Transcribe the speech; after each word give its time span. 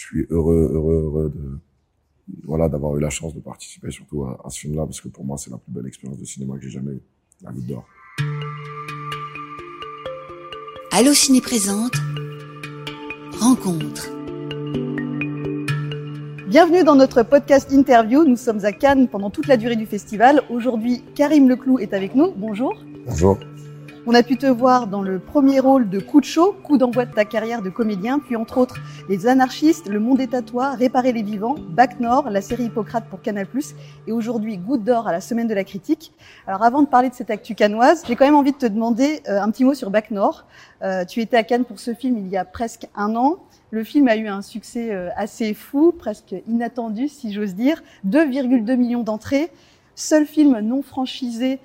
je 0.00 0.06
suis 0.06 0.26
heureux, 0.30 0.70
heureux, 0.72 1.02
heureux 1.04 1.32
de 1.34 1.58
voilà 2.44 2.68
d'avoir 2.68 2.96
eu 2.96 3.00
la 3.00 3.10
chance 3.10 3.34
de 3.34 3.40
participer 3.40 3.90
surtout 3.90 4.24
à, 4.24 4.48
ce 4.48 4.60
film-là 4.60 4.86
parce 4.86 5.00
que 5.00 5.08
pour 5.08 5.24
moi 5.24 5.36
c'est 5.36 5.50
la 5.50 5.58
plus 5.58 5.72
belle 5.72 5.86
expérience 5.86 6.18
de 6.18 6.24
cinéma 6.24 6.56
que 6.56 6.62
j'ai 6.62 6.70
jamais 6.70 6.92
eue, 6.92 7.02
la 7.42 7.52
Goutte 7.52 7.66
d'Or. 7.66 7.84
Allo 10.92 11.12
Ciné 11.12 11.40
présente 11.40 11.92
Rencontre. 13.40 14.10
Bienvenue 16.48 16.82
dans 16.82 16.96
notre 16.96 17.22
podcast 17.22 17.70
interview. 17.70 18.24
Nous 18.24 18.36
sommes 18.36 18.64
à 18.64 18.72
Cannes 18.72 19.06
pendant 19.06 19.28
toute 19.28 19.48
la 19.48 19.56
durée 19.56 19.76
du 19.76 19.86
festival. 19.86 20.42
Aujourd'hui, 20.50 21.04
Karim 21.14 21.48
Leclou 21.48 21.78
est 21.78 21.92
avec 21.92 22.14
nous. 22.14 22.32
Bonjour. 22.36 22.72
Bonjour. 23.06 23.38
On 24.06 24.14
a 24.14 24.22
pu 24.22 24.38
te 24.38 24.46
voir 24.46 24.86
dans 24.86 25.02
le 25.02 25.18
premier 25.18 25.60
rôle 25.60 25.90
de 25.90 26.00
Coup 26.00 26.20
de 26.20 26.24
chaud, 26.24 26.56
coup 26.64 26.78
d'envoi 26.78 27.04
de 27.04 27.12
ta 27.12 27.26
carrière 27.26 27.60
de 27.60 27.68
comédien, 27.68 28.18
puis 28.18 28.34
entre 28.34 28.56
autres 28.56 28.76
Les 29.10 29.26
Anarchistes, 29.26 29.88
Le 29.90 30.00
Monde 30.00 30.18
des 30.18 30.26
Tatouages, 30.26 30.78
Réparer 30.78 31.12
les 31.12 31.22
Vivants, 31.22 31.56
Bac 31.58 32.00
Nord, 32.00 32.30
la 32.30 32.40
série 32.40 32.64
Hippocrate 32.64 33.04
pour 33.10 33.20
Canal+, 33.20 33.46
et 34.06 34.12
aujourd'hui 34.12 34.56
Goutte 34.56 34.84
d'Or 34.84 35.06
à 35.06 35.12
la 35.12 35.20
Semaine 35.20 35.48
de 35.48 35.54
la 35.54 35.64
Critique. 35.64 36.12
Alors 36.46 36.62
avant 36.62 36.80
de 36.80 36.86
parler 36.86 37.10
de 37.10 37.14
cette 37.14 37.28
actu 37.28 37.54
canoise, 37.54 38.02
j'ai 38.08 38.16
quand 38.16 38.24
même 38.24 38.34
envie 38.34 38.52
de 38.52 38.56
te 38.56 38.64
demander 38.64 39.20
euh, 39.28 39.38
un 39.38 39.50
petit 39.50 39.64
mot 39.64 39.74
sur 39.74 39.90
Bac 39.90 40.10
Nord. 40.10 40.46
Euh, 40.82 41.04
tu 41.04 41.20
étais 41.20 41.36
à 41.36 41.42
Cannes 41.42 41.66
pour 41.66 41.78
ce 41.78 41.92
film 41.92 42.16
il 42.16 42.28
y 42.28 42.38
a 42.38 42.46
presque 42.46 42.86
un 42.96 43.14
an. 43.16 43.36
Le 43.70 43.84
film 43.84 44.08
a 44.08 44.16
eu 44.16 44.28
un 44.28 44.40
succès 44.40 44.94
euh, 44.94 45.10
assez 45.14 45.52
fou, 45.52 45.92
presque 45.92 46.34
inattendu 46.48 47.06
si 47.08 47.34
j'ose 47.34 47.54
dire. 47.54 47.82
2,2 48.08 48.76
millions 48.76 49.02
d'entrées. 49.02 49.50
Seul 49.94 50.24
film 50.24 50.58
non 50.60 50.80
franchisé 50.80 51.58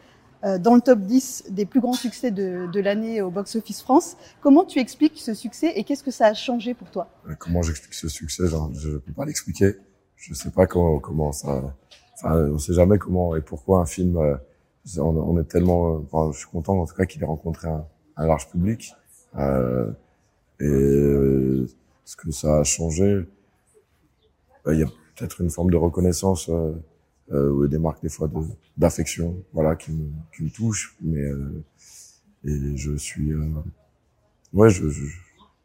dans 0.60 0.76
le 0.76 0.82
top 0.82 1.00
10 1.00 1.46
des 1.50 1.66
plus 1.66 1.82
grands 1.82 1.94
succès 1.94 2.32
de, 2.32 2.68
de 2.72 2.80
l'année 2.80 3.22
au 3.22 3.32
Box 3.32 3.56
Office 3.56 3.82
France. 3.82 4.16
Comment 4.42 4.64
tu 4.64 4.80
expliques 4.80 5.20
ce 5.20 5.34
succès 5.34 5.74
et 5.76 5.84
qu'est-ce 5.84 6.04
que 6.04 6.12
ça 6.12 6.28
a 6.28 6.34
changé 6.34 6.74
pour 6.74 6.90
toi? 6.92 7.10
Comment 7.40 7.62
j'explique 7.62 7.96
ce 7.96 8.08
succès? 8.08 8.44
Je 8.48 8.90
ne 8.90 8.98
peux 8.98 9.14
pas 9.14 9.26
l'expliquer. 9.26 9.76
Je 10.16 10.34
sais 10.34 10.52
pas 10.52 10.68
comment, 10.68 11.00
comment 11.00 11.32
ça... 11.32 11.64
Enfin, 12.16 12.36
on 12.36 12.54
ne 12.54 12.58
sait 12.58 12.74
jamais 12.74 12.98
comment 12.98 13.36
et 13.36 13.42
pourquoi 13.42 13.82
un 13.82 13.86
film... 13.86 14.18
On, 14.98 15.02
on 15.02 15.40
est 15.40 15.46
tellement... 15.46 15.96
Enfin, 15.96 16.32
je 16.32 16.38
suis 16.38 16.48
content 16.48 16.80
en 16.80 16.86
tout 16.86 16.96
cas 16.96 17.06
qu'il 17.06 17.22
ait 17.24 17.26
rencontré 17.26 17.68
un, 17.68 17.86
un 18.18 18.28
large 18.28 18.48
public. 18.50 18.94
Euh, 19.38 19.92
et 20.60 21.66
ce 22.06 22.16
que 22.16 22.32
ça 22.32 22.60
a 22.60 22.64
changé, 22.64 23.26
il 24.68 24.80
y 24.80 24.84
a 24.84 24.88
peut-être 25.16 25.42
une 25.42 25.50
forme 25.50 25.70
de 25.72 25.78
reconnaissance 25.78 26.50
euh, 26.50 26.72
euh, 27.32 27.52
ou 27.52 27.68
des 27.68 27.78
marques 27.80 28.02
des 28.02 28.10
fois 28.10 28.30
d'affection, 28.78 29.36
voilà, 29.54 29.76
qui 29.76 29.92
me, 29.92 30.10
qui 30.36 30.44
me 30.44 30.50
touchent. 30.50 30.96
Mais 31.02 31.22
euh, 31.22 31.64
et 32.44 32.78
je 32.78 32.96
suis, 32.96 33.32
euh, 33.32 33.50
ouais, 34.54 34.70
je, 34.70 34.90
je 34.90 35.06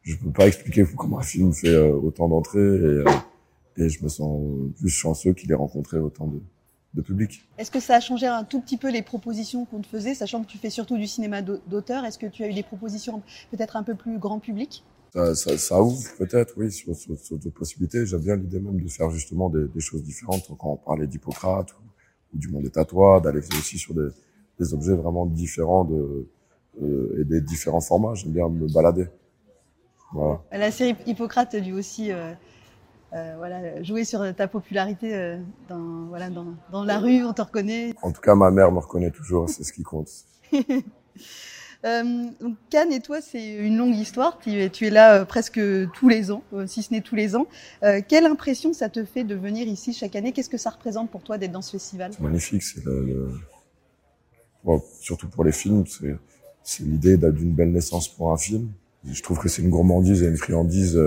je 0.03 0.15
peux 0.15 0.31
pas 0.31 0.47
expliquer 0.47 0.83
comment 0.97 1.19
un 1.19 1.23
film 1.23 1.53
fait 1.53 1.67
euh, 1.69 1.93
autant 1.93 2.27
d'entrées 2.27 2.59
et, 2.59 3.03
et 3.77 3.89
je 3.89 4.03
me 4.03 4.09
sens 4.09 4.41
plus 4.79 4.89
chanceux 4.89 5.33
qu'il 5.33 5.51
ait 5.51 5.55
rencontré 5.55 5.99
autant 5.99 6.25
de, 6.25 6.41
de 6.95 7.01
public. 7.01 7.47
Est-ce 7.59 7.69
que 7.69 7.79
ça 7.79 7.95
a 7.95 7.99
changé 7.99 8.25
un 8.25 8.43
tout 8.43 8.61
petit 8.61 8.77
peu 8.77 8.91
les 8.91 9.03
propositions 9.03 9.65
qu'on 9.65 9.81
te 9.81 9.87
faisait, 9.87 10.15
sachant 10.15 10.43
que 10.43 10.47
tu 10.47 10.57
fais 10.57 10.71
surtout 10.71 10.97
du 10.97 11.05
cinéma 11.05 11.43
d'auteur? 11.43 12.03
Est-ce 12.03 12.17
que 12.17 12.25
tu 12.25 12.43
as 12.43 12.49
eu 12.49 12.53
des 12.53 12.63
propositions 12.63 13.21
peut-être 13.51 13.75
un 13.75 13.83
peu 13.83 13.93
plus 13.93 14.17
grand 14.17 14.39
public? 14.39 14.83
Ça, 15.13 15.35
ça, 15.35 15.57
ça 15.57 15.81
ouvre 15.81 16.01
peut-être, 16.17 16.53
oui, 16.57 16.71
sur, 16.71 16.95
sur, 16.95 17.17
sur 17.19 17.37
d'autres 17.37 17.55
possibilités. 17.55 18.05
J'aime 18.05 18.21
bien 18.21 18.35
l'idée 18.35 18.59
même 18.59 18.81
de 18.81 18.89
faire 18.89 19.09
justement 19.11 19.49
des, 19.49 19.67
des 19.67 19.79
choses 19.79 20.03
différentes. 20.03 20.47
Quand 20.57 20.71
on 20.71 20.77
parlait 20.77 21.07
d'Hippocrate 21.07 21.71
ou, 21.73 22.37
du 22.37 22.47
monde 22.47 22.63
des 22.63 22.69
tatouages, 22.69 23.21
d'aller 23.21 23.39
aussi 23.39 23.77
sur 23.77 23.93
des, 23.93 24.07
des, 24.57 24.73
objets 24.73 24.93
vraiment 24.93 25.25
différents 25.25 25.83
de, 25.83 26.27
euh, 26.81 27.19
et 27.19 27.25
des 27.25 27.41
différents 27.41 27.81
formats. 27.81 28.13
J'aime 28.15 28.31
bien 28.31 28.47
me 28.47 28.71
balader. 28.71 29.07
Voilà. 30.13 30.41
La 30.51 30.71
série 30.71 30.95
Hippocrate 31.05 31.55
dû 31.57 31.73
aussi 31.73 32.11
euh, 32.11 32.33
euh, 33.13 33.33
voilà, 33.37 33.83
jouer 33.83 34.05
sur 34.05 34.33
ta 34.35 34.47
popularité 34.47 35.13
euh, 35.13 35.37
dans, 35.67 36.05
voilà, 36.07 36.29
dans, 36.29 36.55
dans 36.71 36.85
la 36.85 36.97
rue, 36.97 37.25
on 37.25 37.33
te 37.33 37.41
reconnaît. 37.41 37.93
En 38.01 38.11
tout 38.13 38.21
cas, 38.21 38.35
ma 38.35 38.51
mère 38.51 38.71
me 38.71 38.79
reconnaît 38.79 39.11
toujours, 39.11 39.49
c'est 39.49 39.63
ce 39.63 39.73
qui 39.73 39.83
compte. 39.83 40.09
Euh, 41.83 42.25
donc 42.39 42.57
Cannes 42.69 42.91
et 42.91 42.99
toi, 42.99 43.21
c'est 43.21 43.53
une 43.53 43.77
longue 43.77 43.95
histoire. 43.95 44.37
Tu 44.39 44.51
es, 44.51 44.89
là 44.89 45.21
euh, 45.21 45.25
presque 45.25 45.59
tous 45.93 46.09
les 46.09 46.31
ans, 46.31 46.43
euh, 46.53 46.67
si 46.67 46.83
ce 46.83 46.93
n'est 46.93 47.01
tous 47.01 47.15
les 47.15 47.35
ans. 47.35 47.47
Quelle 48.07 48.25
impression 48.25 48.73
ça 48.73 48.89
te 48.89 49.03
fait 49.03 49.23
de 49.23 49.35
venir 49.35 49.67
ici 49.67 49.93
chaque 49.93 50.15
année? 50.15 50.31
Qu'est-ce 50.31 50.49
que 50.49 50.57
ça 50.57 50.69
représente 50.69 51.09
pour 51.09 51.21
toi 51.23 51.37
d'être 51.37 51.51
dans 51.51 51.61
ce 51.61 51.71
festival? 51.71 52.11
Magnifique. 52.19 52.63
C'est 52.63 52.83
le, 52.85 53.05
le... 54.65 54.79
Surtout 54.99 55.27
pour 55.27 55.43
les 55.43 55.51
films, 55.51 55.85
c'est, 56.63 56.83
l'idée 56.83 57.17
d'une 57.17 57.53
belle 57.53 57.71
naissance 57.71 58.07
pour 58.07 58.31
un 58.31 58.37
film. 58.37 58.69
Je 59.03 59.21
trouve 59.23 59.39
que 59.39 59.49
c'est 59.49 59.63
une 59.63 59.71
gourmandise 59.71 60.21
et 60.21 60.27
une 60.27 60.37
friandise 60.37 60.99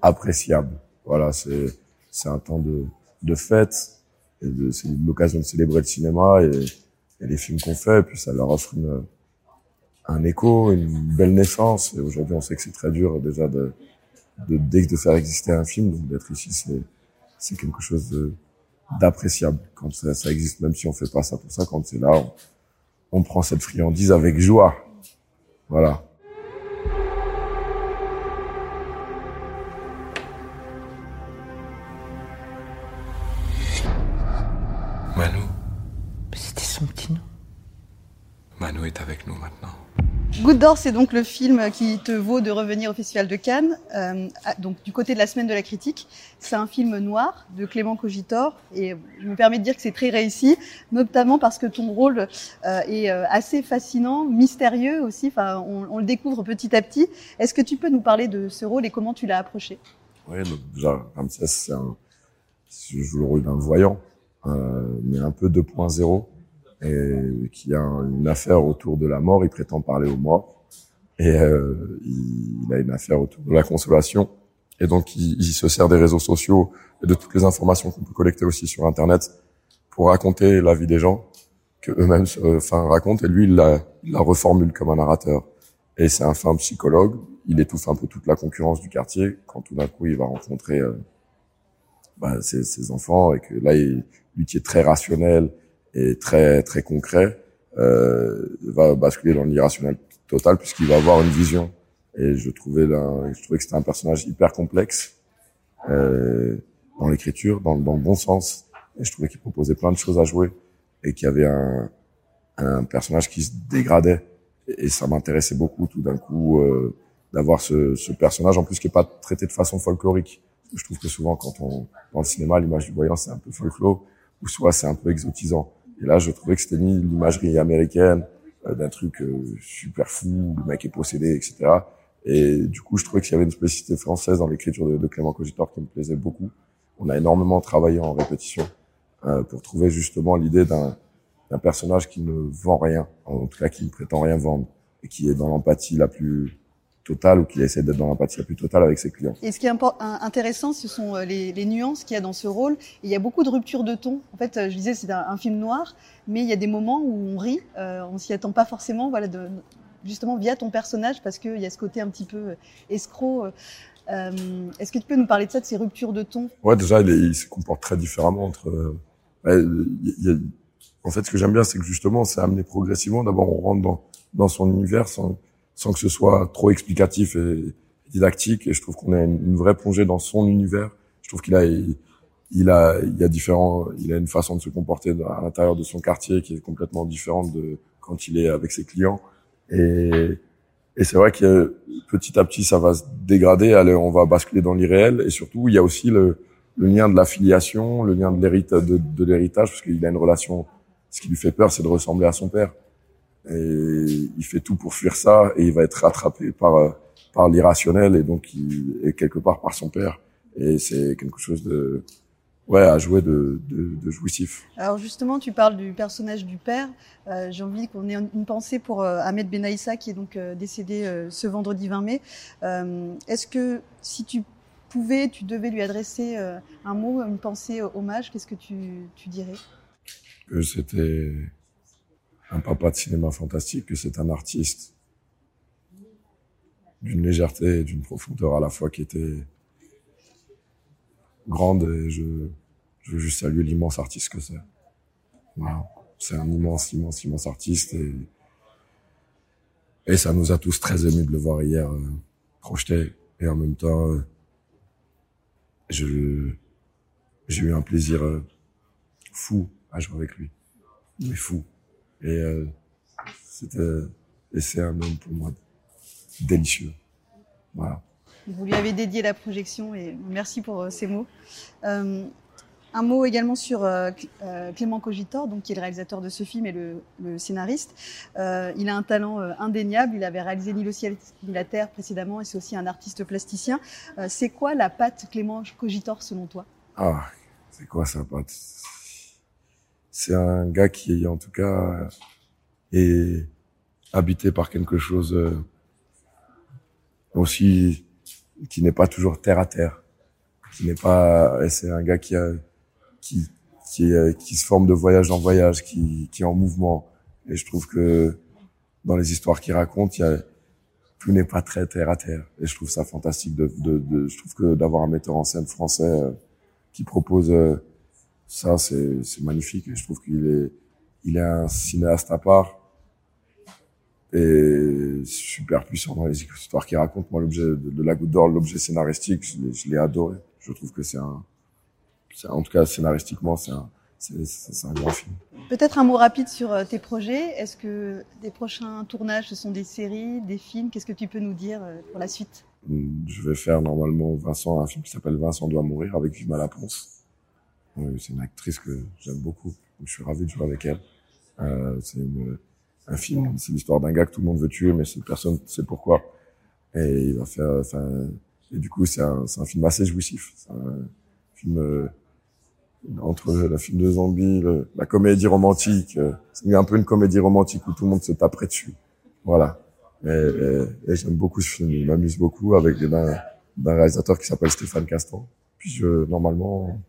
appréciable. 0.00 0.70
Voilà, 1.04 1.32
c'est 1.32 1.66
c'est 2.10 2.28
un 2.28 2.38
temps 2.38 2.58
de 2.58 2.84
de 3.22 3.34
fête 3.34 3.74
et 4.40 4.46
c'est 4.72 4.88
l'occasion 5.06 5.40
de 5.40 5.44
célébrer 5.44 5.80
le 5.80 5.86
cinéma 5.86 6.42
et, 6.42 6.50
et 7.20 7.26
les 7.26 7.36
films 7.36 7.60
qu'on 7.60 7.74
fait. 7.74 8.00
Et 8.00 8.02
puis 8.02 8.18
ça 8.18 8.32
leur 8.32 8.48
offre 8.48 8.72
une 8.74 9.04
un 10.06 10.24
écho, 10.24 10.72
une 10.72 11.16
belle 11.16 11.34
naissance. 11.34 11.94
Et 11.94 12.00
aujourd'hui, 12.00 12.34
on 12.34 12.40
sait 12.40 12.56
que 12.56 12.62
c'est 12.62 12.72
très 12.72 12.90
dur 12.90 13.20
déjà 13.20 13.48
de, 13.48 13.72
de, 14.48 14.58
de 14.58 14.96
faire 14.96 15.14
exister 15.14 15.52
un 15.52 15.64
film. 15.64 15.92
Donc 15.92 16.08
d'être 16.08 16.30
ici, 16.30 16.52
c'est, 17.38 17.56
quelque 17.56 17.80
chose 17.80 18.32
d'appréciable. 19.00 19.58
Quand 19.74 19.92
ça, 19.92 20.14
ça, 20.14 20.30
existe, 20.30 20.60
même 20.60 20.74
si 20.74 20.86
on 20.86 20.92
fait 20.92 21.10
pas 21.10 21.22
ça 21.22 21.36
pour 21.36 21.50
ça, 21.50 21.64
quand 21.66 21.84
c'est 21.86 21.98
là, 21.98 22.10
on, 22.12 22.32
on 23.12 23.22
prend 23.22 23.42
cette 23.42 23.62
friandise 23.62 24.12
avec 24.12 24.38
joie. 24.38 24.74
Voilà. 25.68 26.02
Est 38.92 39.00
avec 39.00 39.26
nous 39.26 39.34
maintenant. 39.34 39.68
Goutte 40.42 40.58
d'or, 40.58 40.78
c'est 40.78 40.92
donc 40.92 41.12
le 41.12 41.22
film 41.24 41.70
qui 41.70 41.98
te 41.98 42.10
vaut 42.10 42.40
de 42.40 42.50
revenir 42.50 42.90
au 42.90 42.94
Festival 42.94 43.28
de 43.28 43.36
Cannes, 43.36 43.78
euh, 43.94 44.28
donc 44.58 44.82
du 44.82 44.90
côté 44.90 45.12
de 45.12 45.18
la 45.18 45.26
semaine 45.26 45.46
de 45.46 45.52
la 45.52 45.62
critique. 45.62 46.08
C'est 46.38 46.56
un 46.56 46.66
film 46.66 46.96
noir 46.98 47.46
de 47.56 47.66
Clément 47.66 47.96
Cogitor 47.96 48.56
et 48.74 48.96
je 49.20 49.26
me 49.26 49.36
permets 49.36 49.58
de 49.58 49.64
dire 49.64 49.76
que 49.76 49.82
c'est 49.82 49.92
très 49.92 50.08
réussi, 50.08 50.56
notamment 50.90 51.38
parce 51.38 51.58
que 51.58 51.66
ton 51.66 51.92
rôle 51.92 52.28
euh, 52.64 52.80
est 52.86 53.10
euh, 53.10 53.24
assez 53.28 53.62
fascinant, 53.62 54.24
mystérieux 54.24 55.02
aussi. 55.02 55.28
Enfin, 55.28 55.58
on, 55.58 55.86
on, 55.90 55.98
le 55.98 56.04
découvre 56.04 56.42
petit 56.42 56.74
à 56.74 56.80
petit. 56.80 57.08
Est-ce 57.38 57.52
que 57.52 57.62
tu 57.62 57.76
peux 57.76 57.90
nous 57.90 58.00
parler 58.00 58.26
de 58.26 58.48
ce 58.48 58.64
rôle 58.64 58.86
et 58.86 58.90
comment 58.90 59.12
tu 59.12 59.26
l'as 59.26 59.38
approché? 59.38 59.78
Oui, 60.28 60.42
donc 60.44 60.60
déjà 60.74 61.04
Ramsès, 61.14 61.46
c'est 61.46 61.72
un, 61.72 61.94
je 62.70 63.02
joue 63.02 63.18
le 63.18 63.26
rôle 63.26 63.42
d'un 63.42 63.56
voyant, 63.56 63.98
euh, 64.46 64.98
mais 65.04 65.18
un 65.18 65.30
peu 65.30 65.50
2.0 65.50 66.24
et 66.82 67.48
qui 67.52 67.74
a 67.74 67.80
une 67.80 68.26
affaire 68.28 68.64
autour 68.64 68.96
de 68.96 69.06
la 69.06 69.20
mort. 69.20 69.44
Il 69.44 69.50
prétend 69.50 69.80
parler 69.80 70.10
aux 70.10 70.16
morts 70.16 70.64
et 71.18 71.30
euh, 71.30 72.00
il, 72.04 72.72
a 72.72 72.78
une 72.78 72.90
affaire 72.90 73.20
autour 73.20 73.42
de 73.44 73.52
la 73.52 73.62
consolation. 73.62 74.28
Et 74.80 74.86
donc, 74.86 75.14
il, 75.14 75.44
se 75.44 75.68
sert 75.68 75.88
des 75.88 75.96
réseaux 75.96 76.18
sociaux 76.18 76.72
et 77.02 77.06
de 77.06 77.14
toutes 77.14 77.34
les 77.34 77.44
informations 77.44 77.90
qu'on 77.90 78.02
peut 78.02 78.14
collecter 78.14 78.44
aussi 78.44 78.66
sur 78.66 78.86
Internet 78.86 79.30
pour 79.90 80.08
raconter 80.08 80.60
la 80.60 80.74
vie 80.74 80.86
des 80.86 80.98
gens 80.98 81.24
que 81.80 81.92
eux-mêmes 81.92 82.26
enfin 82.56 82.88
racontent. 82.88 83.24
Et 83.24 83.28
lui, 83.28 83.44
il 83.44 83.54
la, 83.54 83.80
il 84.02 84.12
la 84.12 84.20
reformule 84.20 84.72
comme 84.72 84.90
un 84.90 84.96
narrateur. 84.96 85.44
Et 85.96 86.08
c'est 86.08 86.24
un 86.24 86.34
fin 86.34 86.56
psychologue. 86.56 87.16
Il 87.46 87.60
étouffe 87.60 87.86
un 87.88 87.94
peu 87.94 88.06
toute 88.06 88.26
la 88.26 88.34
concurrence 88.34 88.80
du 88.80 88.88
quartier 88.88 89.38
quand 89.46 89.60
tout 89.60 89.74
d'un 89.74 89.86
coup 89.86 90.06
il 90.06 90.16
va 90.16 90.24
rencontrer 90.24 90.78
euh, 90.78 90.98
bah, 92.16 92.40
ses, 92.40 92.64
ses, 92.64 92.90
enfants 92.90 93.34
et 93.34 93.40
que 93.40 93.54
là, 93.54 93.74
il, 93.74 94.04
lui 94.36 94.46
qui 94.46 94.56
est 94.56 94.64
très 94.64 94.82
rationnel, 94.82 95.50
et 95.94 96.18
très 96.18 96.62
très 96.62 96.82
concret 96.82 97.38
euh, 97.78 98.56
va 98.62 98.94
basculer 98.94 99.34
dans 99.34 99.44
l'irrationnel 99.44 99.96
total 100.28 100.58
puisqu'il 100.58 100.86
va 100.86 100.96
avoir 100.96 101.20
une 101.20 101.30
vision. 101.30 101.70
Et 102.16 102.34
je 102.34 102.50
trouvais 102.50 102.86
là 102.86 103.32
je 103.32 103.42
trouvais 103.42 103.58
que 103.58 103.64
c'était 103.64 103.76
un 103.76 103.82
personnage 103.82 104.26
hyper 104.26 104.52
complexe 104.52 105.16
euh, 105.88 106.56
dans 107.00 107.08
l'écriture 107.08 107.60
dans, 107.60 107.76
dans, 107.76 107.94
le 107.94 108.02
bon 108.02 108.14
sens. 108.14 108.66
Et 108.98 109.04
je 109.04 109.12
trouvais 109.12 109.28
qu'il 109.28 109.40
proposait 109.40 109.74
plein 109.74 109.92
de 109.92 109.96
choses 109.96 110.18
à 110.18 110.24
jouer 110.24 110.50
et 111.02 111.14
qu'il 111.14 111.26
y 111.26 111.28
avait 111.28 111.46
un, 111.46 111.90
un 112.58 112.84
personnage 112.84 113.28
qui 113.30 113.42
se 113.42 113.52
dégradait. 113.70 114.24
Et, 114.68 114.88
ça 114.88 115.06
m'intéressait 115.06 115.54
beaucoup 115.54 115.86
tout 115.86 116.02
d'un 116.02 116.16
coup 116.16 116.60
euh, 116.60 116.94
d'avoir 117.32 117.60
ce, 117.60 117.94
ce 117.94 118.12
personnage 118.12 118.58
en 118.58 118.64
plus 118.64 118.78
qui 118.78 118.86
est 118.88 118.90
pas 118.90 119.04
traité 119.04 119.46
de 119.46 119.52
façon 119.52 119.78
folklorique. 119.78 120.42
Je 120.74 120.84
trouve 120.84 120.98
que 120.98 121.08
souvent 121.08 121.36
quand 121.36 121.54
on 121.60 121.86
dans 122.12 122.20
le 122.20 122.24
cinéma 122.24 122.60
l'image 122.60 122.86
du 122.86 122.92
voyant 122.92 123.16
c'est 123.16 123.30
un 123.30 123.38
peu 123.38 123.50
folklore 123.50 124.04
ou 124.42 124.48
soit 124.48 124.72
c'est 124.72 124.86
un 124.86 124.94
peu 124.94 125.10
exotisant 125.10 125.72
et 126.02 126.06
là, 126.06 126.18
je 126.18 126.30
trouvais 126.30 126.56
que 126.56 126.62
c'était 126.62 126.78
mis 126.78 126.98
l'imagerie 126.98 127.58
américaine 127.58 128.26
euh, 128.66 128.74
d'un 128.74 128.88
truc 128.88 129.22
euh, 129.22 129.44
super 129.60 130.08
fou, 130.08 130.56
le 130.58 130.64
mec 130.64 130.84
est 130.84 130.88
possédé, 130.88 131.34
etc. 131.34 131.70
Et 132.24 132.58
du 132.58 132.80
coup, 132.80 132.96
je 132.96 133.04
trouvais 133.04 133.20
qu'il 133.20 133.32
y 133.32 133.34
avait 133.36 133.44
une 133.44 133.50
spécificité 133.50 133.96
française 133.96 134.38
dans 134.38 134.48
l'écriture 134.48 134.86
de, 134.86 135.06
Clément 135.06 135.32
Cogitor 135.32 135.70
qui 135.72 135.80
me 135.80 135.86
plaisait 135.86 136.16
beaucoup. 136.16 136.50
On 136.98 137.08
a 137.08 137.16
énormément 137.16 137.60
travaillé 137.60 138.00
en 138.00 138.12
répétition 138.12 138.64
euh, 139.24 139.42
pour 139.42 139.62
trouver 139.62 139.90
justement 139.90 140.36
l'idée 140.36 140.64
d'un 140.64 140.96
personnage 141.62 142.08
qui 142.08 142.20
ne 142.20 142.32
vend 142.32 142.78
rien, 142.78 143.08
en 143.24 143.46
tout 143.46 143.58
cas 143.58 143.68
qui 143.68 143.84
ne 143.84 143.90
prétend 143.90 144.20
rien 144.20 144.36
vendre, 144.36 144.66
et 145.02 145.08
qui 145.08 145.28
est 145.28 145.34
dans 145.34 145.48
l'empathie 145.48 145.96
la 145.96 146.08
plus 146.08 146.58
totale 147.04 147.40
ou 147.40 147.44
qu'il 147.44 147.62
essaie 147.62 147.82
d'être 147.82 147.96
dans 147.96 148.06
l'empathie 148.06 148.38
la 148.38 148.44
plus 148.44 148.56
totale 148.56 148.82
avec 148.82 148.98
ses 148.98 149.10
clients. 149.10 149.34
Et 149.42 149.52
ce 149.52 149.58
qui 149.58 149.66
est 149.66 149.72
intéressant, 150.00 150.72
ce 150.72 150.88
sont 150.88 151.16
euh, 151.16 151.24
les, 151.24 151.52
les 151.52 151.64
nuances 151.64 152.04
qu'il 152.04 152.14
y 152.14 152.18
a 152.18 152.20
dans 152.20 152.32
ce 152.32 152.48
rôle. 152.48 152.76
il 153.02 153.10
y 153.10 153.14
a 153.14 153.18
beaucoup 153.18 153.42
de 153.42 153.48
ruptures 153.48 153.84
de 153.84 153.94
ton. 153.94 154.20
En 154.32 154.36
fait, 154.36 154.70
je 154.70 154.74
disais, 154.74 154.94
c'est 154.94 155.10
un, 155.10 155.24
un, 155.28 155.36
film 155.36 155.58
noir, 155.58 155.96
mais 156.28 156.40
il 156.42 156.48
y 156.48 156.52
a 156.52 156.56
des 156.56 156.66
moments 156.66 157.02
où 157.02 157.28
on 157.28 157.38
rit, 157.38 157.60
euh, 157.78 158.04
on 158.12 158.18
s'y 158.18 158.32
attend 158.32 158.52
pas 158.52 158.64
forcément, 158.64 159.10
voilà, 159.10 159.28
de, 159.28 159.48
justement 160.04 160.36
via 160.36 160.56
ton 160.56 160.70
personnage, 160.70 161.22
parce 161.22 161.38
qu'il 161.38 161.58
y 161.58 161.66
a 161.66 161.70
ce 161.70 161.78
côté 161.78 162.00
un 162.00 162.08
petit 162.08 162.26
peu 162.26 162.36
euh, 162.50 162.54
escroc. 162.90 163.46
Euh, 164.10 164.70
Est-ce 164.78 164.92
que 164.92 164.98
tu 164.98 165.06
peux 165.06 165.16
nous 165.16 165.26
parler 165.26 165.46
de 165.46 165.52
ça, 165.52 165.60
de 165.60 165.64
ces 165.64 165.76
ruptures 165.76 166.12
de 166.12 166.22
ton? 166.22 166.50
Ouais, 166.62 166.76
déjà, 166.76 167.00
il, 167.00 167.08
il, 167.08 167.34
se 167.34 167.46
comporte 167.46 167.80
très 167.82 167.96
différemment 167.96 168.44
entre. 168.44 168.68
Euh, 168.68 169.88
il 170.02 170.30
a, 170.30 170.34
en 171.04 171.10
fait, 171.10 171.24
ce 171.24 171.30
que 171.30 171.38
j'aime 171.38 171.52
bien, 171.52 171.64
c'est 171.64 171.78
que 171.78 171.84
justement, 171.84 172.24
c'est 172.24 172.40
amené 172.40 172.62
progressivement. 172.62 173.24
D'abord, 173.24 173.52
on 173.52 173.60
rentre 173.60 173.82
dans, 173.82 174.04
dans 174.34 174.48
son 174.48 174.70
univers 174.70 175.08
sans, 175.08 175.38
sans 175.74 175.92
que 175.92 175.98
ce 175.98 176.08
soit 176.08 176.50
trop 176.52 176.70
explicatif 176.70 177.36
et 177.36 177.74
didactique. 178.10 178.66
Et 178.66 178.72
je 178.72 178.82
trouve 178.82 178.96
qu'on 178.96 179.12
a 179.12 179.22
une, 179.22 179.56
vraie 179.56 179.74
plongée 179.74 180.04
dans 180.04 180.18
son 180.18 180.46
univers. 180.46 180.90
Je 181.22 181.28
trouve 181.28 181.40
qu'il 181.40 181.54
a, 181.54 181.64
il, 181.64 182.70
a, 182.70 182.98
il 183.02 183.22
a 183.22 183.28
différents, 183.28 183.88
il 183.98 184.12
a 184.12 184.16
une 184.16 184.26
façon 184.26 184.56
de 184.56 184.60
se 184.60 184.70
comporter 184.70 185.10
à 185.10 185.40
l'intérieur 185.42 185.76
de 185.76 185.82
son 185.82 186.00
quartier 186.00 186.42
qui 186.42 186.54
est 186.54 186.60
complètement 186.60 187.04
différente 187.04 187.52
de 187.52 187.78
quand 188.00 188.28
il 188.28 188.38
est 188.38 188.48
avec 188.48 188.72
ses 188.72 188.84
clients. 188.84 189.20
Et, 189.70 190.38
c'est 190.98 191.16
vrai 191.16 191.32
que 191.32 191.76
petit 192.10 192.38
à 192.38 192.44
petit, 192.44 192.64
ça 192.64 192.78
va 192.78 192.92
se 192.92 193.04
dégrader. 193.24 193.72
Allez, 193.72 193.94
on 193.94 194.10
va 194.10 194.26
basculer 194.26 194.60
dans 194.60 194.74
l'irréel. 194.74 195.22
Et 195.26 195.30
surtout, 195.30 195.68
il 195.68 195.74
y 195.74 195.78
a 195.78 195.82
aussi 195.82 196.10
le, 196.10 196.38
lien 196.76 197.08
de 197.08 197.16
l'affiliation, 197.16 198.02
le 198.02 198.12
lien 198.14 198.30
de 198.30 199.24
l'héritage, 199.24 199.70
parce 199.70 199.80
qu'il 199.80 200.04
a 200.04 200.10
une 200.10 200.16
relation 200.16 200.66
ce 201.12 201.20
qui 201.20 201.28
lui 201.28 201.36
fait 201.36 201.52
peur, 201.52 201.70
c'est 201.70 201.82
de 201.82 201.88
ressembler 201.88 202.26
à 202.26 202.32
son 202.32 202.48
père. 202.48 202.72
Et 203.50 204.30
il 204.36 204.44
fait 204.44 204.60
tout 204.60 204.76
pour 204.76 204.94
fuir 204.94 205.16
ça, 205.16 205.52
et 205.56 205.64
il 205.64 205.72
va 205.72 205.82
être 205.82 205.94
rattrapé 206.02 206.52
par 206.52 206.76
euh, 206.76 206.90
par 207.32 207.48
l'irrationnel, 207.48 208.14
et 208.14 208.22
donc 208.22 208.54
il 208.54 209.00
est 209.04 209.14
quelque 209.14 209.38
part 209.38 209.60
par 209.60 209.74
son 209.74 209.88
père. 209.88 210.20
Et 210.56 210.78
c'est 210.78 211.16
quelque 211.16 211.38
chose 211.38 211.62
de 211.62 212.04
ouais 212.68 212.82
à 212.82 212.98
jouer 212.98 213.22
de, 213.22 213.60
de, 213.68 213.96
de, 214.02 214.10
jouissif. 214.10 214.64
Alors 214.76 214.98
justement, 214.98 215.38
tu 215.38 215.52
parles 215.52 215.76
du 215.76 215.92
personnage 215.92 216.44
du 216.44 216.58
père. 216.58 216.88
Euh, 217.26 217.50
J'ai 217.50 217.64
envie 217.64 217.88
qu'on 217.88 218.08
ait 218.08 218.14
une 218.14 218.44
pensée 218.46 218.78
pour 218.78 219.02
euh, 219.02 219.18
Ahmed 219.20 219.48
Benaïssa 219.48 219.96
qui 219.96 220.10
est 220.10 220.14
donc 220.14 220.36
euh, 220.36 220.54
décédé 220.54 221.26
ce 221.30 221.46
vendredi 221.46 221.88
20 221.88 222.02
mai. 222.02 222.20
Est-ce 223.28 223.46
que 223.46 223.80
si 224.02 224.24
tu 224.24 224.42
pouvais, 224.88 225.28
tu 225.28 225.44
devais 225.44 225.70
lui 225.70 225.82
adresser 225.82 226.36
un 226.36 226.94
mot, 226.94 227.22
une 227.22 227.38
pensée, 227.38 227.80
hommage, 227.82 228.30
qu'est-ce 228.30 228.46
que 228.46 228.54
tu, 228.54 229.08
tu 229.16 229.28
dirais? 229.30 229.54
Que 230.48 230.60
c'était 230.60 231.32
un 232.52 232.60
papa 232.60 232.90
de 232.90 232.96
cinéma 232.96 233.30
fantastique, 233.30 233.86
que 233.86 233.94
c'est 233.94 234.18
un 234.18 234.28
artiste 234.28 234.94
d'une 237.00 237.22
légèreté 237.22 237.80
et 237.80 237.84
d'une 237.84 238.02
profondeur 238.02 238.54
à 238.54 238.60
la 238.60 238.68
fois 238.68 238.90
qui 238.90 239.02
était 239.02 239.44
grande 241.48 241.82
et 241.84 242.10
je, 242.10 242.48
je 243.00 243.12
veux 243.12 243.18
juste 243.18 243.40
saluer 243.40 243.64
l'immense 243.64 243.98
artiste 243.98 244.28
que 244.28 244.40
c'est. 244.40 244.60
Voilà. 245.56 245.84
C'est 246.18 246.36
un 246.36 246.48
immense, 246.48 246.92
immense, 246.92 247.24
immense 247.24 247.46
artiste 247.46 247.94
et, 247.94 248.14
et 250.06 250.16
ça 250.16 250.32
nous 250.32 250.52
a 250.52 250.58
tous 250.58 250.78
très 250.78 251.06
émus 251.06 251.26
de 251.26 251.32
le 251.32 251.38
voir 251.38 251.62
hier 251.62 251.90
euh, 251.90 252.00
projeté 252.60 253.14
et 253.40 253.48
en 253.48 253.56
même 253.56 253.74
temps 253.74 254.08
euh, 254.08 254.24
je 255.88 256.52
j'ai 257.48 257.62
eu 257.62 257.74
un 257.74 257.82
plaisir 257.82 258.22
euh, 258.22 258.44
fou 259.32 259.68
à 259.90 259.98
jouer 260.00 260.18
avec 260.18 260.36
lui. 260.36 260.50
Est 261.22 261.34
fou. 261.34 261.64
Et 262.22 262.28
euh, 262.28 262.66
c'était 263.44 263.78
et 264.54 264.60
c'est 264.60 264.80
un 264.80 264.90
homme 264.90 265.16
pour 265.20 265.32
moi 265.32 265.52
délicieux. 266.40 266.92
Voilà. 267.74 268.00
Vous 268.46 268.64
lui 268.64 268.74
avez 268.74 268.92
dédié 268.92 269.22
la 269.22 269.34
projection 269.34 269.94
et 269.94 270.16
merci 270.28 270.62
pour 270.62 270.82
euh, 270.82 270.90
ces 270.90 271.06
mots. 271.06 271.26
Euh, 271.84 272.24
un 272.94 273.02
mot 273.02 273.24
également 273.24 273.54
sur 273.54 273.84
euh, 273.84 274.10
euh, 274.42 274.72
Clément 274.72 275.00
Cogitor, 275.00 275.48
donc 275.48 275.62
qui 275.62 275.72
est 275.72 275.74
le 275.74 275.80
réalisateur 275.80 276.20
de 276.20 276.28
ce 276.28 276.44
film 276.44 276.66
et 276.66 276.72
le, 276.72 277.02
le 277.22 277.38
scénariste. 277.38 277.94
Euh, 278.36 278.72
il 278.76 278.88
a 278.88 278.96
un 278.96 279.02
talent 279.02 279.38
indéniable. 279.58 280.16
Il 280.16 280.24
avait 280.24 280.42
réalisé 280.42 280.72
L'île 280.72 280.88
au 280.88 280.92
ciel 280.92 281.14
et 281.48 281.52
la 281.52 281.64
terre 281.64 281.90
précédemment 281.90 282.40
et 282.40 282.44
c'est 282.44 282.58
aussi 282.58 282.76
un 282.76 282.86
artiste 282.86 283.24
plasticien. 283.24 283.80
c'est 284.28 284.50
quoi 284.50 284.74
la 284.74 284.90
patte 284.90 285.26
Clément 285.30 285.62
Cogitor 285.78 286.22
selon 286.22 286.46
toi? 286.46 286.66
Ah, 286.96 287.24
c'est 287.70 287.86
quoi 287.86 288.04
sa 288.04 288.24
patte? 288.24 288.52
C'est 290.12 290.34
un 290.34 290.66
gars 290.68 290.90
qui, 290.90 291.26
en 291.26 291.38
tout 291.38 291.50
cas, 291.50 292.08
est 292.92 293.48
habité 294.12 294.52
par 294.52 294.68
quelque 294.68 294.98
chose 294.98 295.32
euh, 295.32 295.56
aussi 297.34 298.04
qui 298.68 298.82
n'est 298.82 298.92
pas 298.92 299.06
toujours 299.06 299.40
terre 299.40 299.58
à 299.58 299.66
terre, 299.66 300.02
qui 300.76 300.86
n'est 300.86 300.94
pas. 300.94 301.68
C'est 301.70 301.90
un 301.90 302.02
gars 302.02 302.18
qui 302.18 302.36
a, 302.36 302.52
qui 303.22 303.48
qui, 303.90 304.12
qui 304.38 304.56
se 304.56 304.64
forme 304.64 304.86
de 304.86 304.92
voyage 304.92 305.30
en 305.30 305.38
voyage, 305.38 305.82
qui 305.82 306.28
qui 306.30 306.42
est 306.42 306.46
en 306.46 306.54
mouvement. 306.54 307.08
Et 307.48 307.56
je 307.56 307.64
trouve 307.64 307.86
que 307.86 308.38
dans 309.04 309.16
les 309.16 309.32
histoires 309.32 309.60
qu'il 309.60 309.74
raconte, 309.74 310.18
il 310.18 310.20
y 310.20 310.24
a 310.24 310.38
tout 311.18 311.32
n'est 311.32 311.44
pas 311.44 311.62
très 311.62 311.86
terre 311.86 312.10
à 312.10 312.16
terre. 312.16 312.44
Et 312.60 312.66
je 312.66 312.74
trouve 312.74 312.90
ça 312.90 313.04
fantastique. 313.04 313.54
De, 313.54 313.72
de, 313.78 313.98
de 313.98 314.28
je 314.28 314.36
trouve 314.38 314.54
que 314.54 314.74
d'avoir 314.74 315.04
un 315.04 315.08
metteur 315.08 315.36
en 315.36 315.44
scène 315.44 315.66
français 315.66 316.04
euh, 316.04 316.32
qui 316.92 317.04
propose 317.04 317.50
euh, 317.50 317.82
ça, 318.52 318.76
c'est 318.76 319.40
magnifique. 319.40 319.86
Je 319.94 320.04
trouve 320.04 320.20
qu'il 320.20 320.46
est, 320.46 320.72
il 321.24 321.38
est 321.38 321.40
un 321.40 321.68
cinéaste 321.68 322.30
à 322.30 322.36
part 322.36 322.78
et 324.30 325.22
super 325.24 325.86
puissant 325.86 326.14
dans 326.14 326.26
les 326.26 326.42
histoires 326.42 326.84
qu'il 326.84 326.98
raconte. 326.98 327.30
Moi, 327.30 327.40
l'objet 327.40 327.62
de, 327.62 328.02
La 328.02 328.14
Goutte 328.14 328.30
d'Or, 328.30 328.48
l'objet 328.48 328.78
scénaristique, 328.78 329.42
je 329.42 329.88
l'ai 329.88 329.96
adoré. 329.96 330.36
Je 330.60 330.70
trouve 330.72 330.92
que 330.92 331.02
c'est 331.02 331.16
un, 331.16 331.42
en 332.50 332.60
tout 332.62 332.70
cas 332.70 332.84
scénaristiquement, 332.84 333.56
c'est 333.56 333.72
un, 333.72 333.88
c'est 334.18 334.86
un 334.86 334.92
grand 334.92 335.10
film. 335.10 335.34
Peut-être 335.70 335.96
un 335.98 336.04
mot 336.04 336.16
rapide 336.16 336.48
sur 336.48 336.72
euh, 336.72 336.84
tes 336.84 336.98
projets. 336.98 337.58
Est-ce 337.58 337.78
que 337.78 338.22
des 338.42 338.50
prochains 338.50 339.06
tournages, 339.06 339.48
ce 339.48 339.54
sont 339.54 339.70
des 339.70 339.84
séries, 339.84 340.42
des 340.42 340.58
films? 340.58 340.90
Qu'est-ce 340.90 341.06
que 341.06 341.14
tu 341.14 341.26
peux 341.26 341.40
nous 341.40 341.54
dire 341.54 341.82
euh, 341.82 342.00
pour 342.10 342.20
la 342.20 342.28
suite? 342.28 342.66
Je 342.90 343.48
vais 343.48 343.54
faire 343.54 343.80
normalement 343.80 344.34
Vincent, 344.34 344.78
un 344.78 344.86
film 344.86 345.02
qui 345.02 345.10
s'appelle 345.10 345.36
Vincent 345.36 345.68
doit 345.68 345.82
mourir 345.82 346.14
avec 346.16 346.34
Vima 346.34 346.58
Laponce 346.58 347.21
c'est 347.96 348.30
une 348.30 348.40
actrice 348.40 348.78
que 348.78 348.98
j'aime 349.20 349.38
beaucoup. 349.38 349.72
Je 350.04 350.12
suis 350.12 350.24
ravi 350.24 350.44
de 350.44 350.50
jouer 350.50 350.66
avec 350.66 350.84
elle. 350.84 350.98
Euh, 351.60 351.98
c'est 352.00 352.20
un 353.06 353.16
film, 353.16 353.58
c'est 353.58 353.72
l'histoire 353.72 354.00
d'un 354.00 354.12
gars 354.12 354.26
que 354.26 354.32
tout 354.32 354.40
le 354.40 354.46
monde 354.46 354.58
veut 354.58 354.68
tuer, 354.68 354.92
mais 354.92 355.04
personne 355.26 355.54
ne 355.54 355.68
sait 355.68 355.82
pourquoi. 355.82 356.22
Et 356.94 357.28
il 357.28 357.38
va 357.38 357.46
faire, 357.46 357.70
enfin, 357.80 358.28
et 358.74 358.78
du 358.78 358.88
coup, 358.88 359.06
c'est 359.06 359.22
un, 359.22 359.44
un, 359.58 359.64
film 359.64 359.84
assez 359.84 360.04
jouissif. 360.04 360.52
C'est 360.56 360.70
un 360.70 361.08
film 361.54 361.78
euh, 361.78 362.08
entre 363.20 363.52
la 363.52 363.78
film 363.78 363.98
de 364.00 364.10
zombies, 364.10 364.62
la 364.96 365.06
comédie 365.06 365.46
romantique. 365.46 366.16
Euh, 366.16 366.32
c'est 366.52 366.72
un 366.74 366.84
peu 366.84 366.96
une 366.96 367.04
comédie 367.04 367.38
romantique 367.38 367.86
où 367.86 367.92
tout 367.92 368.04
le 368.04 368.10
monde 368.10 368.22
se 368.22 368.32
taperait 368.32 368.66
dessus. 368.66 368.94
Voilà. 369.44 369.80
Et, 370.24 370.28
et, 370.28 371.10
et 371.10 371.16
j'aime 371.16 371.34
beaucoup 371.34 371.60
ce 371.60 371.76
film. 371.76 371.90
Il 371.90 372.06
m'amuse 372.06 372.38
beaucoup 372.38 372.74
avec 372.74 372.98
d'un 372.98 373.94
réalisateur 373.94 374.38
qui 374.38 374.46
s'appelle 374.46 374.70
Stéphane 374.70 375.04
Castan. 375.04 375.46
Puis 375.78 375.90
je, 375.90 376.24
normalement, 376.26 377.00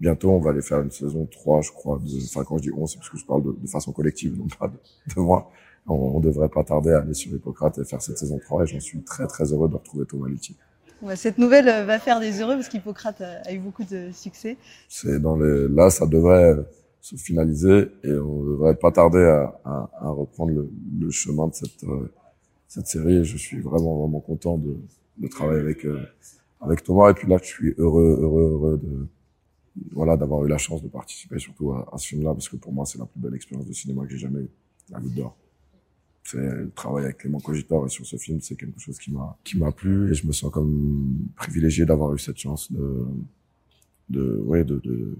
bientôt, 0.00 0.30
on 0.30 0.40
va 0.40 0.50
aller 0.50 0.62
faire 0.62 0.80
une 0.80 0.90
saison 0.90 1.26
3, 1.30 1.62
je 1.62 1.70
crois. 1.72 1.98
De, 1.98 2.24
enfin, 2.24 2.44
quand 2.44 2.58
je 2.58 2.62
dis 2.62 2.72
on, 2.72 2.86
c'est 2.86 2.98
parce 2.98 3.10
que 3.10 3.18
je 3.18 3.26
parle 3.26 3.42
de, 3.42 3.52
de 3.52 3.68
façon 3.68 3.92
collective, 3.92 4.36
non 4.36 4.46
pas 4.58 4.68
de, 4.68 4.74
de 5.14 5.20
moi. 5.20 5.50
On, 5.86 5.94
on, 5.94 6.20
devrait 6.20 6.48
pas 6.48 6.64
tarder 6.64 6.92
à 6.92 6.98
aller 6.98 7.14
sur 7.14 7.32
Hippocrate 7.32 7.78
et 7.78 7.84
faire 7.84 8.02
cette 8.02 8.18
saison 8.18 8.38
3 8.38 8.64
et 8.64 8.66
j'en 8.66 8.80
suis 8.80 9.02
très 9.02 9.26
très 9.26 9.52
heureux 9.52 9.68
de 9.68 9.74
retrouver 9.74 10.04
Thomas 10.04 10.28
Litti. 10.28 10.54
Ouais, 11.00 11.16
cette 11.16 11.38
nouvelle 11.38 11.68
euh, 11.68 11.84
va 11.84 11.98
faire 11.98 12.20
des 12.20 12.40
heureux 12.40 12.56
parce 12.56 12.68
qu'Hippocrate 12.68 13.20
a, 13.20 13.40
a, 13.46 13.52
eu 13.52 13.58
beaucoup 13.58 13.84
de 13.84 14.10
succès. 14.12 14.56
C'est 14.88 15.20
dans 15.20 15.36
les, 15.36 15.68
là, 15.68 15.90
ça 15.90 16.06
devrait 16.06 16.56
se 17.00 17.16
finaliser 17.16 17.90
et 18.02 18.12
on 18.12 18.42
devrait 18.44 18.74
pas 18.74 18.90
tarder 18.90 19.22
à, 19.22 19.60
à, 19.64 19.90
à 20.00 20.08
reprendre 20.10 20.52
le, 20.52 20.70
le, 21.00 21.10
chemin 21.10 21.46
de 21.46 21.54
cette, 21.54 21.84
euh, 21.84 22.12
cette 22.66 22.88
série. 22.88 23.24
Je 23.24 23.36
suis 23.36 23.60
vraiment 23.60 24.00
vraiment 24.00 24.20
content 24.20 24.58
de, 24.58 24.76
de 25.18 25.28
travailler 25.28 25.60
avec, 25.60 25.86
euh, 25.86 26.00
avec 26.60 26.82
Thomas 26.82 27.10
et 27.10 27.14
puis 27.14 27.28
là, 27.28 27.38
je 27.40 27.46
suis 27.46 27.74
heureux, 27.78 28.18
heureux, 28.20 28.50
heureux 28.52 28.80
de, 28.82 29.06
voilà, 29.92 30.16
d'avoir 30.16 30.44
eu 30.44 30.48
la 30.48 30.58
chance 30.58 30.82
de 30.82 30.88
participer 30.88 31.38
surtout 31.38 31.72
à, 31.72 31.96
ce 31.96 32.08
film-là, 32.08 32.32
parce 32.32 32.48
que 32.48 32.56
pour 32.56 32.72
moi, 32.72 32.86
c'est 32.86 32.98
la 32.98 33.06
plus 33.06 33.20
belle 33.20 33.34
expérience 33.34 33.66
de 33.66 33.72
cinéma 33.72 34.04
que 34.04 34.10
j'ai 34.10 34.18
jamais 34.18 34.40
eue, 34.40 34.50
la 34.90 35.00
Goutte 35.00 35.14
d'Or. 35.14 35.36
C'est 36.24 36.36
le 36.36 36.70
travail 36.74 37.04
avec 37.04 37.18
Clément 37.18 37.40
Cogitor 37.40 37.86
et 37.86 37.88
sur 37.88 38.04
ce 38.04 38.16
film, 38.16 38.40
c'est 38.40 38.56
quelque 38.56 38.78
chose 38.78 38.98
qui 38.98 39.10
m'a 39.10 39.38
qui 39.44 39.56
m'a 39.56 39.72
plu 39.72 40.10
et 40.10 40.14
je 40.14 40.26
me 40.26 40.32
sens 40.32 40.50
comme 40.52 41.26
privilégié 41.36 41.86
d'avoir 41.86 42.12
eu 42.14 42.18
cette 42.18 42.36
chance 42.36 42.70
de 42.70 43.06
de 44.10 44.36
ouais 44.44 44.62
de, 44.62 44.78
de, 44.80 45.16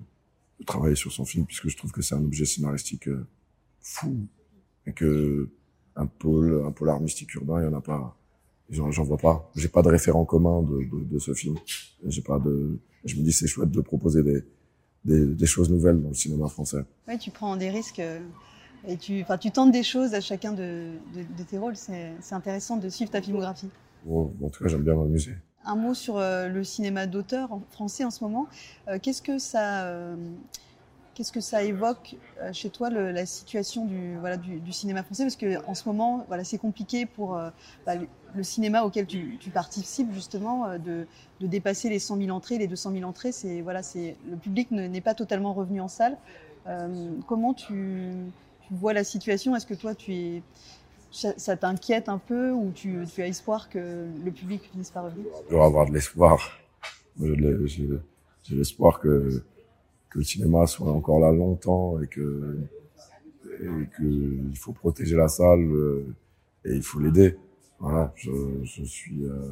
de 0.61 0.65
travailler 0.67 0.97
sur 0.97 1.11
son 1.11 1.25
film 1.25 1.47
puisque 1.47 1.69
je 1.69 1.79
trouve 1.79 1.93
que 1.93 2.03
c'est 2.03 2.15
un 2.15 2.23
objet 2.23 2.45
scénaristique 2.45 3.09
euh, 3.09 3.27
fou 3.81 4.27
et 4.85 4.93
que 4.93 5.49
un 5.97 6.05
pôle 6.05 6.63
un 6.67 6.73
polar 6.73 7.01
mystique 7.01 7.35
urbain, 7.37 7.63
il 7.63 7.65
y 7.65 7.69
en 7.69 7.79
a 7.79 7.81
pas 7.81 8.18
j'en 8.71 9.03
vois 9.03 9.19
pas. 9.19 9.51
J'ai 9.57 9.69
pas 9.69 9.83
de 9.83 9.89
référent 9.89 10.25
commun 10.25 10.63
de, 10.63 10.79
de, 10.79 11.05
de 11.05 11.19
ce 11.19 11.35
film. 11.35 11.57
J'ai 12.07 12.23
pas 12.23 12.39
de. 12.39 12.79
Je 13.05 13.17
me 13.17 13.23
dis 13.23 13.33
c'est 13.33 13.47
chouette 13.47 13.71
de 13.71 13.81
proposer 13.81 14.23
des, 14.23 14.45
des, 15.05 15.27
des 15.27 15.47
choses 15.47 15.71
nouvelles 15.71 16.01
dans 16.01 16.09
le 16.09 16.15
cinéma 16.15 16.49
français. 16.49 16.85
Ouais, 17.07 17.19
tu 17.19 17.31
prends 17.31 17.57
des 17.57 17.71
risques 17.71 18.01
euh, 18.01 18.21
et 18.87 18.97
tu, 18.97 19.23
enfin, 19.23 19.39
tu 19.39 19.51
tentes 19.51 19.73
des 19.73 19.83
choses 19.83 20.15
à 20.15 20.21
chacun 20.21 20.53
de, 20.53 20.93
de, 21.15 21.43
tes 21.49 21.59
rôles. 21.59 21.77
C'est 21.77 22.33
intéressant 22.33 22.77
de 22.77 22.89
suivre 22.89 23.11
ta 23.11 23.23
filmographie. 23.23 23.71
Bon, 24.05 24.33
en 24.43 24.49
tout 24.49 24.63
cas, 24.63 24.69
j'aime 24.69 24.83
bien 24.83 24.95
m'amuser. 24.95 25.35
Un 25.65 25.77
mot 25.77 25.95
sur 25.95 26.17
euh, 26.17 26.49
le 26.49 26.65
cinéma 26.65 27.07
d'auteur 27.07 27.61
français 27.71 28.05
en 28.05 28.11
ce 28.11 28.23
moment. 28.25 28.47
Euh, 28.89 28.99
qu'est-ce 29.01 29.23
que 29.23 29.39
ça, 29.39 29.87
qu'est-ce 31.19 31.33
que 31.33 31.41
ça 31.41 31.65
évoque 31.65 32.15
euh, 32.41 32.53
chez 32.53 32.71
toi 32.71 32.91
la 32.91 33.27
situation 33.27 33.85
du, 33.85 34.73
cinéma 34.73 35.03
français? 35.03 35.25
Parce 35.25 35.35
que 35.35 35.67
en 35.67 35.75
ce 35.75 35.89
moment, 35.89 36.25
c'est 36.45 36.59
compliqué 36.59 37.07
pour 37.07 37.37
euh, 37.37 37.51
bah, 37.85 37.95
le, 38.37 38.43
cinéma 38.45 38.85
auquel 38.85 39.05
tu, 39.05 39.37
participes 39.53 40.13
justement 40.13 40.67
euh, 40.67 40.79
de, 40.79 41.07
dépasser 41.41 41.89
les 41.89 41.99
100 41.99 42.19
000 42.19 42.31
entrées, 42.31 42.59
les 42.59 42.69
200 42.69 42.93
000 42.93 43.05
entrées. 43.05 43.33
Le 43.43 44.37
public 44.37 44.71
ne- 44.71 44.87
n'est 44.87 45.01
pas 45.01 45.15
totalement 45.15 45.53
revenu 45.53 45.81
en 45.81 45.89
salle. 45.89 46.17
Comment 47.27 47.55
tu, 47.55 48.13
vois 48.71 48.93
la 48.93 49.03
situation? 49.03 49.57
Est-ce 49.57 49.67
que 49.67 49.75
toi, 49.75 49.95
ça, 51.11 51.57
t'inquiète 51.57 52.09
un 52.09 52.19
peu 52.19 52.53
ou 52.53 52.71
tu, 52.73 53.01
as 53.19 53.27
espoir 53.27 53.71
que 53.71 54.07
le 54.25 54.31
public 54.31 54.63
finisse 54.71 54.91
par 54.91 55.05
revenir? 55.07 55.27
Je 55.47 55.55
dois 55.55 55.65
avoir 55.65 55.87
de 55.87 55.95
l'espoir. 55.95 56.61
J'ai 57.21 58.55
l'espoir 58.55 59.01
que, 59.01 59.43
que 60.11 60.19
le 60.19 60.25
cinéma 60.25 60.67
soit 60.67 60.91
encore 60.91 61.21
là 61.21 61.33
longtemps 61.33 62.01
et 62.01 62.07
que, 62.07 62.59
et 63.61 63.87
que 63.97 64.03
il 64.51 64.57
faut 64.57 64.73
protéger 64.73 65.17
la 65.17 65.29
salle 65.29 65.61
euh, 65.61 66.07
et 66.65 66.75
il 66.75 66.83
faut 66.83 67.01
l'aider. 67.01 67.37
Voilà, 67.81 68.13
je, 68.17 68.31
je 68.65 68.83
suis, 68.85 69.25
euh, 69.25 69.49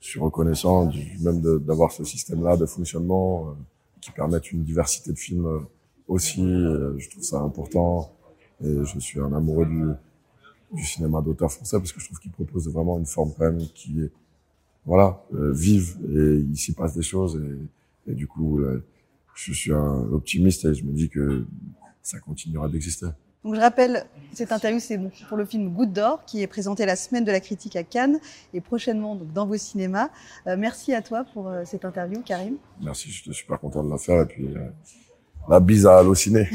je 0.00 0.08
suis 0.08 0.20
reconnaissant 0.20 0.86
du, 0.86 1.18
même 1.20 1.40
d'avoir 1.40 1.92
ce 1.92 2.04
système-là 2.04 2.56
de 2.56 2.66
fonctionnement 2.66 3.48
euh, 3.48 3.52
qui 4.00 4.10
permette 4.12 4.50
une 4.52 4.64
diversité 4.64 5.12
de 5.12 5.18
films 5.18 5.66
aussi. 6.08 6.42
euh, 6.42 6.98
je 6.98 7.10
trouve 7.10 7.22
ça 7.22 7.40
important 7.40 8.10
et 8.64 8.74
je 8.84 8.98
suis 8.98 9.20
un 9.20 9.32
amoureux 9.32 9.66
du, 9.66 9.84
du 10.72 10.84
cinéma 10.84 11.20
d'auteur 11.22 11.50
français 11.52 11.78
parce 11.78 11.92
que 11.92 12.00
je 12.00 12.06
trouve 12.06 12.18
qu'il 12.18 12.32
propose 12.32 12.68
vraiment 12.68 12.98
une 12.98 13.06
forme 13.06 13.32
quand 13.36 13.44
même 13.44 13.60
qui 13.74 14.00
est 14.02 14.10
voilà 14.86 15.22
euh, 15.34 15.52
vive 15.52 15.96
et 16.08 16.36
il 16.50 16.56
s'y 16.56 16.72
passe 16.72 16.94
des 16.94 17.02
choses 17.02 17.36
et, 18.06 18.10
et 18.10 18.14
du 18.14 18.26
coup 18.26 18.60
je 19.40 19.52
suis 19.52 19.72
un 19.72 20.08
optimiste 20.12 20.64
et 20.64 20.74
je 20.74 20.84
me 20.84 20.92
dis 20.92 21.08
que 21.08 21.46
ça 22.02 22.18
continuera 22.18 22.68
d'exister. 22.68 23.06
Donc 23.42 23.54
je 23.54 23.60
rappelle, 23.60 24.04
cette 24.34 24.52
interview 24.52 24.80
c'est 24.80 24.98
pour 25.28 25.38
le 25.38 25.46
film 25.46 25.70
Goutte 25.70 25.94
d'or 25.94 26.24
qui 26.26 26.42
est 26.42 26.46
présenté 26.46 26.84
la 26.84 26.94
semaine 26.94 27.24
de 27.24 27.32
la 27.32 27.40
critique 27.40 27.74
à 27.74 27.82
Cannes 27.82 28.20
et 28.52 28.60
prochainement 28.60 29.16
donc, 29.16 29.32
dans 29.32 29.46
vos 29.46 29.56
cinémas. 29.56 30.10
Euh, 30.46 30.56
merci 30.58 30.92
à 30.92 31.00
toi 31.00 31.24
pour 31.32 31.48
euh, 31.48 31.62
cette 31.64 31.86
interview, 31.86 32.20
Karim. 32.20 32.56
Merci, 32.82 33.10
je 33.10 33.22
suis 33.22 33.34
super 33.34 33.58
content 33.58 33.82
de 33.82 33.90
la 33.90 33.96
faire 33.96 34.22
et 34.22 34.26
puis 34.26 34.44
euh, 34.44 34.68
la 35.48 35.58
bise 35.58 35.86
à 35.86 35.98
Allociné. 35.98 36.48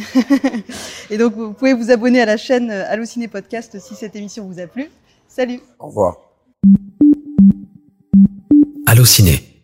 Et 1.09 1.17
donc 1.17 1.33
vous 1.33 1.53
pouvez 1.53 1.73
vous 1.73 1.91
abonner 1.91 2.21
à 2.21 2.25
la 2.25 2.37
chaîne 2.37 2.69
euh, 2.69 2.83
Allociné 2.87 3.27
Podcast 3.27 3.79
si 3.79 3.95
cette 3.95 4.15
émission 4.15 4.47
vous 4.47 4.59
a 4.59 4.67
plu. 4.67 4.89
Salut 5.27 5.59
Au 5.79 5.87
revoir. 5.87 6.17
Allociné. 8.85 9.54